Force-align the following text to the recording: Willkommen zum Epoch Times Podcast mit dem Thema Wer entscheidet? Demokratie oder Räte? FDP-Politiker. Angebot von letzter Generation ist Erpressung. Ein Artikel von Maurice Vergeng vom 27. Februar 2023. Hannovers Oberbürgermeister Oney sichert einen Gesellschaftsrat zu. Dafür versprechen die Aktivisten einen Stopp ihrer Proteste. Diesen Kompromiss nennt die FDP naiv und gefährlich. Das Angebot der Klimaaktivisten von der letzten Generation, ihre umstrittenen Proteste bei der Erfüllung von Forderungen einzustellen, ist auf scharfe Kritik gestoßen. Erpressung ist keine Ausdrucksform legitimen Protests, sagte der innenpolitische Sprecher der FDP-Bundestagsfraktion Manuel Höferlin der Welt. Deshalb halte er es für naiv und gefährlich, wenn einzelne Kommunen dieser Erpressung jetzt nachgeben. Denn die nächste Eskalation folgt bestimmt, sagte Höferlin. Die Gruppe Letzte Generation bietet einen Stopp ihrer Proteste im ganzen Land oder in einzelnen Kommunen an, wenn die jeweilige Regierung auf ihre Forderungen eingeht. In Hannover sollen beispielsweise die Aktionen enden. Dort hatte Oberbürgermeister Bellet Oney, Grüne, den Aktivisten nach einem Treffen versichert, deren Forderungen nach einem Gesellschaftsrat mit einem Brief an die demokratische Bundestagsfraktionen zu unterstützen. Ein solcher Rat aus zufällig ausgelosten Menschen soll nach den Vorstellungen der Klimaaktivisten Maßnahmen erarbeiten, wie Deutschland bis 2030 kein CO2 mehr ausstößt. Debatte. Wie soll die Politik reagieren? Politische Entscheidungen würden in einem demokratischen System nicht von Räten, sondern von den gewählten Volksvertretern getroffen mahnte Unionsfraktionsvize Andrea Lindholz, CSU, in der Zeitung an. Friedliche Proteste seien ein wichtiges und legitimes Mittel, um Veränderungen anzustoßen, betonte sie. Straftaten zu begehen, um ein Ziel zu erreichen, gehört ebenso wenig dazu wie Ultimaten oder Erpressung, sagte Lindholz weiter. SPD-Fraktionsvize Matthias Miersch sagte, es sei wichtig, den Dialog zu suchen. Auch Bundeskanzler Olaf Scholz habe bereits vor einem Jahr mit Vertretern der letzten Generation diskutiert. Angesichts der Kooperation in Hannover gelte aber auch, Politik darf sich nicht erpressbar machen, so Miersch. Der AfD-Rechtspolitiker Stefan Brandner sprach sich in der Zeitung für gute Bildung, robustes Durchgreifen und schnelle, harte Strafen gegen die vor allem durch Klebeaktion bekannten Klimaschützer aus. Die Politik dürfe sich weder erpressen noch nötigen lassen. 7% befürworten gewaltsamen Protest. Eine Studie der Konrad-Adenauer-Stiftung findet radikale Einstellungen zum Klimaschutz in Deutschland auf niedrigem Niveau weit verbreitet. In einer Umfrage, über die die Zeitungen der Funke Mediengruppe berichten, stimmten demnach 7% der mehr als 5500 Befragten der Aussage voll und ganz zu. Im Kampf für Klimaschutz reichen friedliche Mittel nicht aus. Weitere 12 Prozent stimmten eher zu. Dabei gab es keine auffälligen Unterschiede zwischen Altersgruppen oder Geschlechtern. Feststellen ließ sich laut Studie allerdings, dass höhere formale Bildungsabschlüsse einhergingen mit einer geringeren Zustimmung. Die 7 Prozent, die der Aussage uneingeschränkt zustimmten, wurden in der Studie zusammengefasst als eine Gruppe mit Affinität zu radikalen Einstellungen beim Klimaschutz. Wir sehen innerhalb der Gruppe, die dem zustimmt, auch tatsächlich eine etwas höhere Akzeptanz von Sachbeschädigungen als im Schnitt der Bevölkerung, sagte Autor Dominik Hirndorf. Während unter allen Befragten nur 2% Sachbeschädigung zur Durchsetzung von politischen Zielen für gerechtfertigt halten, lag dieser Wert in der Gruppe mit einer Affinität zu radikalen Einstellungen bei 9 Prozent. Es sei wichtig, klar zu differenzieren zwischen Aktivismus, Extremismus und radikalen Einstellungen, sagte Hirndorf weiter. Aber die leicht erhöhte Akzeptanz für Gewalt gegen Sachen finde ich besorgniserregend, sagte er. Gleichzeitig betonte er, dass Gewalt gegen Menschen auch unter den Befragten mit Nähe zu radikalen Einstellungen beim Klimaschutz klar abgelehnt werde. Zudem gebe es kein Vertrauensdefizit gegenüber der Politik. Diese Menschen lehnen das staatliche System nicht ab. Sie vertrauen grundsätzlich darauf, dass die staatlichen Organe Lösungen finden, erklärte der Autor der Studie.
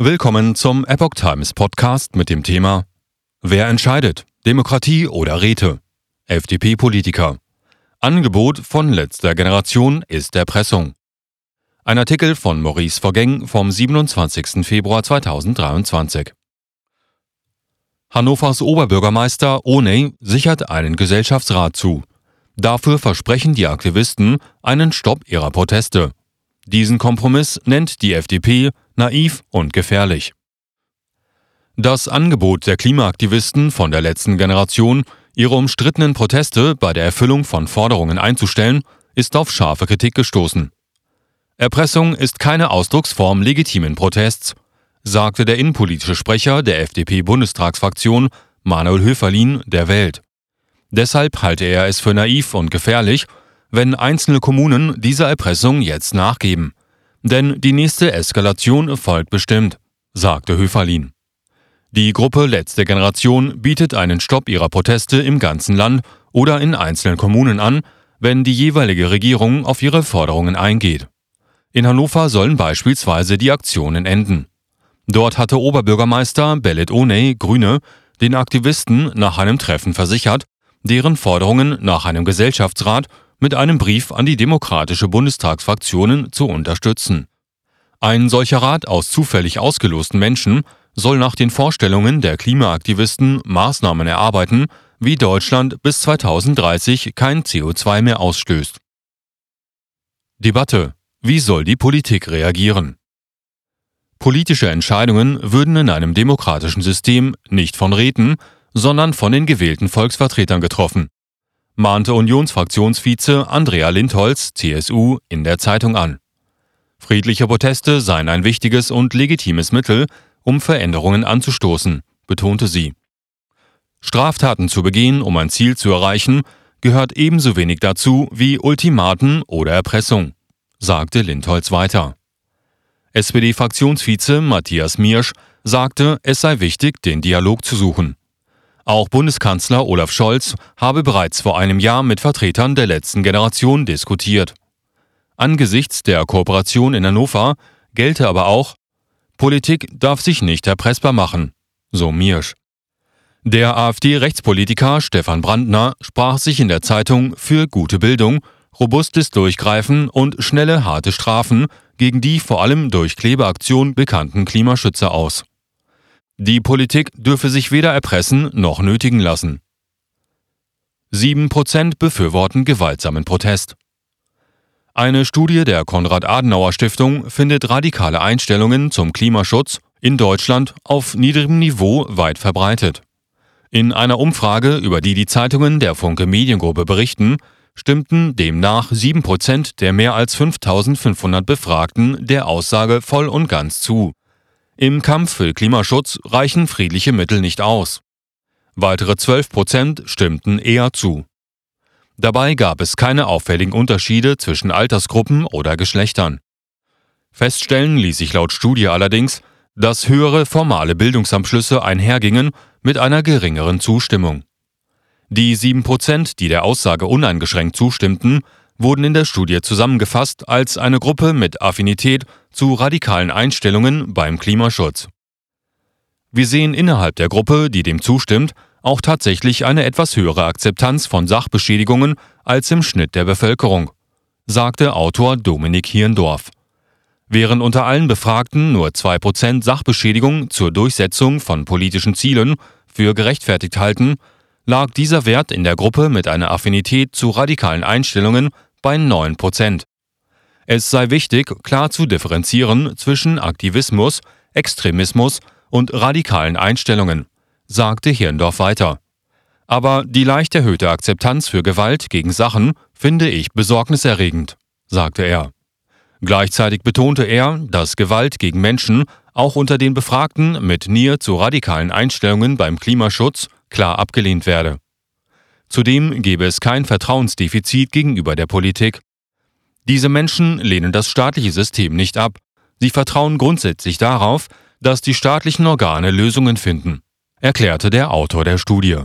Willkommen 0.00 0.54
zum 0.54 0.86
Epoch 0.86 1.14
Times 1.16 1.52
Podcast 1.54 2.14
mit 2.14 2.30
dem 2.30 2.44
Thema 2.44 2.84
Wer 3.42 3.66
entscheidet? 3.66 4.26
Demokratie 4.46 5.08
oder 5.08 5.42
Räte? 5.42 5.80
FDP-Politiker. 6.26 7.38
Angebot 7.98 8.60
von 8.60 8.92
letzter 8.92 9.34
Generation 9.34 10.04
ist 10.06 10.36
Erpressung. 10.36 10.94
Ein 11.84 11.98
Artikel 11.98 12.36
von 12.36 12.62
Maurice 12.62 13.00
Vergeng 13.00 13.48
vom 13.48 13.72
27. 13.72 14.64
Februar 14.64 15.02
2023. 15.02 16.32
Hannovers 18.10 18.62
Oberbürgermeister 18.62 19.66
Oney 19.66 20.14
sichert 20.20 20.70
einen 20.70 20.94
Gesellschaftsrat 20.94 21.74
zu. 21.74 22.04
Dafür 22.56 23.00
versprechen 23.00 23.54
die 23.54 23.66
Aktivisten 23.66 24.36
einen 24.62 24.92
Stopp 24.92 25.26
ihrer 25.26 25.50
Proteste. 25.50 26.12
Diesen 26.70 26.98
Kompromiss 26.98 27.58
nennt 27.64 28.02
die 28.02 28.12
FDP 28.12 28.72
naiv 28.94 29.42
und 29.48 29.72
gefährlich. 29.72 30.34
Das 31.78 32.08
Angebot 32.08 32.66
der 32.66 32.76
Klimaaktivisten 32.76 33.70
von 33.70 33.90
der 33.90 34.02
letzten 34.02 34.36
Generation, 34.36 35.04
ihre 35.34 35.54
umstrittenen 35.54 36.12
Proteste 36.12 36.76
bei 36.76 36.92
der 36.92 37.04
Erfüllung 37.04 37.44
von 37.44 37.68
Forderungen 37.68 38.18
einzustellen, 38.18 38.82
ist 39.14 39.34
auf 39.34 39.50
scharfe 39.50 39.86
Kritik 39.86 40.14
gestoßen. 40.14 40.70
Erpressung 41.56 42.14
ist 42.14 42.38
keine 42.38 42.70
Ausdrucksform 42.70 43.40
legitimen 43.40 43.94
Protests, 43.94 44.54
sagte 45.04 45.46
der 45.46 45.56
innenpolitische 45.56 46.16
Sprecher 46.16 46.62
der 46.62 46.82
FDP-Bundestagsfraktion 46.82 48.28
Manuel 48.62 49.00
Höferlin 49.00 49.62
der 49.64 49.88
Welt. 49.88 50.20
Deshalb 50.90 51.40
halte 51.40 51.64
er 51.64 51.86
es 51.86 52.00
für 52.00 52.12
naiv 52.12 52.52
und 52.52 52.70
gefährlich, 52.70 53.24
wenn 53.70 53.94
einzelne 53.94 54.40
Kommunen 54.40 55.00
dieser 55.00 55.28
Erpressung 55.28 55.82
jetzt 55.82 56.14
nachgeben. 56.14 56.72
Denn 57.22 57.60
die 57.60 57.72
nächste 57.72 58.12
Eskalation 58.12 58.96
folgt 58.96 59.30
bestimmt, 59.30 59.78
sagte 60.14 60.56
Höferlin. 60.56 61.12
Die 61.90 62.12
Gruppe 62.12 62.46
Letzte 62.46 62.84
Generation 62.84 63.62
bietet 63.62 63.94
einen 63.94 64.20
Stopp 64.20 64.48
ihrer 64.48 64.68
Proteste 64.68 65.22
im 65.22 65.38
ganzen 65.38 65.74
Land 65.74 66.02
oder 66.32 66.60
in 66.60 66.74
einzelnen 66.74 67.16
Kommunen 67.16 67.60
an, 67.60 67.80
wenn 68.20 68.44
die 68.44 68.52
jeweilige 68.52 69.10
Regierung 69.10 69.64
auf 69.64 69.82
ihre 69.82 70.02
Forderungen 70.02 70.56
eingeht. 70.56 71.08
In 71.72 71.86
Hannover 71.86 72.28
sollen 72.28 72.56
beispielsweise 72.56 73.38
die 73.38 73.50
Aktionen 73.50 74.06
enden. 74.06 74.46
Dort 75.06 75.38
hatte 75.38 75.58
Oberbürgermeister 75.58 76.56
Bellet 76.56 76.90
Oney, 76.90 77.36
Grüne, 77.38 77.78
den 78.20 78.34
Aktivisten 78.34 79.10
nach 79.14 79.38
einem 79.38 79.58
Treffen 79.58 79.94
versichert, 79.94 80.44
deren 80.82 81.16
Forderungen 81.16 81.78
nach 81.80 82.04
einem 82.04 82.24
Gesellschaftsrat 82.24 83.06
mit 83.40 83.54
einem 83.54 83.78
Brief 83.78 84.12
an 84.12 84.26
die 84.26 84.36
demokratische 84.36 85.08
Bundestagsfraktionen 85.08 86.32
zu 86.32 86.46
unterstützen. 86.46 87.28
Ein 88.00 88.28
solcher 88.28 88.58
Rat 88.58 88.86
aus 88.88 89.10
zufällig 89.10 89.58
ausgelosten 89.58 90.18
Menschen 90.18 90.62
soll 90.94 91.18
nach 91.18 91.34
den 91.34 91.50
Vorstellungen 91.50 92.20
der 92.20 92.36
Klimaaktivisten 92.36 93.40
Maßnahmen 93.44 94.06
erarbeiten, 94.06 94.66
wie 95.00 95.16
Deutschland 95.16 95.80
bis 95.82 96.00
2030 96.00 97.12
kein 97.14 97.42
CO2 97.42 98.02
mehr 98.02 98.20
ausstößt. 98.20 98.78
Debatte. 100.38 100.94
Wie 101.20 101.40
soll 101.40 101.64
die 101.64 101.76
Politik 101.76 102.28
reagieren? 102.28 102.96
Politische 104.20 104.70
Entscheidungen 104.70 105.38
würden 105.42 105.74
in 105.76 105.90
einem 105.90 106.14
demokratischen 106.14 106.82
System 106.82 107.34
nicht 107.48 107.76
von 107.76 107.92
Räten, 107.92 108.36
sondern 108.72 109.14
von 109.14 109.32
den 109.32 109.46
gewählten 109.46 109.88
Volksvertretern 109.88 110.60
getroffen 110.60 111.08
mahnte 111.78 112.12
Unionsfraktionsvize 112.12 113.48
Andrea 113.48 113.90
Lindholz, 113.90 114.50
CSU, 114.52 115.18
in 115.28 115.44
der 115.44 115.58
Zeitung 115.58 115.94
an. 115.94 116.18
Friedliche 116.98 117.46
Proteste 117.46 118.00
seien 118.00 118.28
ein 118.28 118.42
wichtiges 118.42 118.90
und 118.90 119.14
legitimes 119.14 119.70
Mittel, 119.70 120.06
um 120.42 120.60
Veränderungen 120.60 121.22
anzustoßen, 121.22 122.02
betonte 122.26 122.66
sie. 122.66 122.94
Straftaten 124.00 124.68
zu 124.68 124.82
begehen, 124.82 125.22
um 125.22 125.36
ein 125.36 125.50
Ziel 125.50 125.76
zu 125.76 125.92
erreichen, 125.92 126.42
gehört 126.80 127.12
ebenso 127.12 127.54
wenig 127.54 127.78
dazu 127.78 128.28
wie 128.32 128.58
Ultimaten 128.58 129.42
oder 129.46 129.72
Erpressung, 129.72 130.32
sagte 130.80 131.22
Lindholz 131.22 131.70
weiter. 131.70 132.16
SPD-Fraktionsvize 133.12 134.40
Matthias 134.40 134.98
Miersch 134.98 135.30
sagte, 135.62 136.18
es 136.24 136.40
sei 136.40 136.58
wichtig, 136.58 137.00
den 137.02 137.20
Dialog 137.20 137.64
zu 137.64 137.76
suchen. 137.76 138.17
Auch 138.88 139.10
Bundeskanzler 139.10 139.86
Olaf 139.86 140.10
Scholz 140.10 140.54
habe 140.78 141.02
bereits 141.02 141.42
vor 141.42 141.58
einem 141.58 141.78
Jahr 141.78 142.02
mit 142.02 142.20
Vertretern 142.20 142.74
der 142.74 142.86
letzten 142.86 143.22
Generation 143.22 143.84
diskutiert. 143.84 144.54
Angesichts 145.36 146.02
der 146.02 146.24
Kooperation 146.24 146.94
in 146.94 147.04
Hannover 147.04 147.56
gelte 147.92 148.26
aber 148.26 148.46
auch, 148.46 148.76
Politik 149.36 149.88
darf 149.92 150.22
sich 150.22 150.40
nicht 150.40 150.66
erpressbar 150.66 151.12
machen, 151.12 151.52
so 151.92 152.12
Miersch. 152.12 152.54
Der 153.42 153.76
AfD-Rechtspolitiker 153.76 155.02
Stefan 155.02 155.42
Brandner 155.42 155.92
sprach 156.00 156.38
sich 156.38 156.58
in 156.58 156.68
der 156.68 156.80
Zeitung 156.80 157.36
für 157.36 157.68
gute 157.68 157.98
Bildung, 157.98 158.40
robustes 158.80 159.28
Durchgreifen 159.28 160.08
und 160.08 160.36
schnelle, 160.42 160.86
harte 160.86 161.12
Strafen 161.12 161.66
gegen 161.98 162.22
die 162.22 162.40
vor 162.40 162.62
allem 162.62 162.88
durch 162.88 163.16
Klebeaktion 163.16 163.94
bekannten 163.94 164.46
Klimaschützer 164.46 165.10
aus. 165.10 165.44
Die 166.40 166.60
Politik 166.60 167.10
dürfe 167.16 167.50
sich 167.50 167.72
weder 167.72 167.92
erpressen 167.92 168.48
noch 168.52 168.78
nötigen 168.78 169.18
lassen. 169.18 169.60
7% 171.12 171.94
befürworten 171.98 172.64
gewaltsamen 172.64 173.24
Protest. 173.24 173.74
Eine 174.94 175.24
Studie 175.24 175.64
der 175.64 175.84
Konrad-Adenauer-Stiftung 175.84 177.28
findet 177.28 177.68
radikale 177.68 178.20
Einstellungen 178.20 178.92
zum 178.92 179.12
Klimaschutz 179.12 179.80
in 180.00 180.16
Deutschland 180.16 180.76
auf 180.84 181.16
niedrigem 181.16 181.58
Niveau 181.58 182.06
weit 182.08 182.38
verbreitet. 182.38 183.02
In 183.72 183.92
einer 183.92 184.20
Umfrage, 184.20 184.76
über 184.76 185.00
die 185.00 185.14
die 185.14 185.26
Zeitungen 185.26 185.80
der 185.80 185.96
Funke 185.96 186.26
Mediengruppe 186.26 186.84
berichten, 186.84 187.38
stimmten 187.74 188.36
demnach 188.36 188.92
7% 188.92 189.72
der 189.80 189.92
mehr 189.92 190.14
als 190.14 190.36
5500 190.36 191.44
Befragten 191.44 192.24
der 192.24 192.46
Aussage 192.46 193.02
voll 193.02 193.26
und 193.26 193.48
ganz 193.48 193.80
zu. 193.80 194.12
Im 194.80 195.02
Kampf 195.02 195.34
für 195.34 195.54
Klimaschutz 195.54 196.20
reichen 196.24 196.68
friedliche 196.68 197.10
Mittel 197.10 197.40
nicht 197.40 197.60
aus. 197.60 198.00
Weitere 198.76 199.16
12 199.16 199.48
Prozent 199.48 200.02
stimmten 200.04 200.60
eher 200.60 200.92
zu. 200.92 201.24
Dabei 202.16 202.54
gab 202.54 202.80
es 202.80 202.94
keine 202.94 203.26
auffälligen 203.26 203.72
Unterschiede 203.72 204.36
zwischen 204.36 204.70
Altersgruppen 204.70 205.46
oder 205.46 205.76
Geschlechtern. 205.76 206.38
Feststellen 207.32 207.96
ließ 207.96 208.18
sich 208.18 208.32
laut 208.32 208.52
Studie 208.52 208.86
allerdings, 208.86 209.42
dass 209.74 210.08
höhere 210.08 210.46
formale 210.46 210.94
Bildungsabschlüsse 210.94 211.82
einhergingen 211.82 212.52
mit 212.80 212.98
einer 212.98 213.24
geringeren 213.24 213.80
Zustimmung. 213.80 214.44
Die 215.28 215.56
7 215.56 215.82
Prozent, 215.82 216.38
die 216.38 216.46
der 216.46 216.62
Aussage 216.62 217.06
uneingeschränkt 217.06 217.74
zustimmten, 217.74 218.42
wurden 218.78 219.04
in 219.04 219.14
der 219.14 219.24
Studie 219.24 219.60
zusammengefasst 219.60 220.48
als 220.48 220.78
eine 220.78 221.00
Gruppe 221.00 221.32
mit 221.32 221.60
Affinität 221.60 222.24
zu 222.50 222.74
radikalen 222.74 223.30
Einstellungen 223.30 224.14
beim 224.14 224.38
Klimaschutz. 224.38 225.08
Wir 226.30 226.46
sehen 226.46 226.74
innerhalb 226.74 227.16
der 227.16 227.28
Gruppe, 227.28 227.70
die 227.70 227.82
dem 227.82 228.00
zustimmt, 228.00 228.52
auch 228.82 229.00
tatsächlich 229.00 229.66
eine 229.66 229.84
etwas 229.84 230.16
höhere 230.16 230.44
Akzeptanz 230.44 231.06
von 231.06 231.26
Sachbeschädigungen 231.26 232.14
als 232.44 232.70
im 232.70 232.82
Schnitt 232.82 233.14
der 233.14 233.24
Bevölkerung, 233.24 233.90
sagte 234.46 234.94
Autor 234.94 235.36
Dominik 235.36 235.86
Hirndorf. 235.86 236.50
Während 237.28 237.60
unter 237.60 237.84
allen 237.84 238.08
Befragten 238.08 238.72
nur 238.72 238.88
2% 238.88 239.62
Sachbeschädigung 239.62 240.48
zur 240.48 240.70
Durchsetzung 240.70 241.40
von 241.40 241.64
politischen 241.64 242.14
Zielen 242.14 242.56
für 242.86 243.12
gerechtfertigt 243.14 243.76
halten, 243.76 244.16
lag 244.64 244.90
dieser 244.90 245.26
Wert 245.26 245.52
in 245.52 245.64
der 245.64 245.76
Gruppe 245.76 246.08
mit 246.08 246.28
einer 246.28 246.50
Affinität 246.50 247.14
zu 247.14 247.30
radikalen 247.30 247.84
Einstellungen 247.84 248.50
bei 248.82 248.96
9 248.96 249.36
Prozent. 249.36 249.84
Es 250.66 250.90
sei 250.90 251.10
wichtig, 251.10 251.50
klar 251.62 251.90
zu 251.90 252.06
differenzieren 252.06 252.96
zwischen 252.96 253.38
Aktivismus, 253.38 254.20
Extremismus 254.52 255.40
und 255.70 255.92
radikalen 255.94 256.56
Einstellungen, 256.56 257.26
sagte 257.66 258.10
Hirndorf 258.10 258.58
weiter. 258.58 258.98
Aber 259.66 260.04
die 260.06 260.24
leicht 260.24 260.54
erhöhte 260.54 260.90
Akzeptanz 260.90 261.48
für 261.48 261.62
Gewalt 261.62 262.10
gegen 262.10 262.32
Sachen 262.32 262.72
finde 262.92 263.28
ich 263.28 263.48
besorgniserregend, 263.52 264.56
sagte 264.86 265.22
er. 265.22 265.52
Gleichzeitig 266.20 266.82
betonte 266.82 267.24
er, 267.24 267.58
dass 267.70 267.94
Gewalt 267.94 268.38
gegen 268.38 268.60
Menschen 268.60 269.04
auch 269.34 269.56
unter 269.56 269.78
den 269.78 269.94
Befragten 269.94 270.66
mit 270.66 270.88
Nähe 270.88 271.18
zu 271.18 271.36
radikalen 271.36 271.92
Einstellungen 271.92 272.56
beim 272.56 272.78
Klimaschutz 272.78 273.48
klar 273.70 273.98
abgelehnt 273.98 274.46
werde. 274.46 274.78
Zudem 275.68 276.22
gebe 276.22 276.46
es 276.46 276.60
kein 276.60 276.84
Vertrauensdefizit 276.84 277.92
gegenüber 277.92 278.36
der 278.36 278.46
Politik. 278.46 279.00
Diese 279.84 280.08
Menschen 280.08 280.58
lehnen 280.58 280.92
das 280.92 281.08
staatliche 281.10 281.52
System 281.52 281.94
nicht 281.94 282.16
ab. 282.16 282.38
Sie 282.78 282.90
vertrauen 282.90 283.38
grundsätzlich 283.38 283.98
darauf, 283.98 284.48
dass 284.80 285.00
die 285.00 285.14
staatlichen 285.14 285.66
Organe 285.66 286.10
Lösungen 286.10 286.56
finden, 286.56 287.00
erklärte 287.40 287.90
der 287.90 288.12
Autor 288.12 288.44
der 288.44 288.58
Studie. 288.58 288.96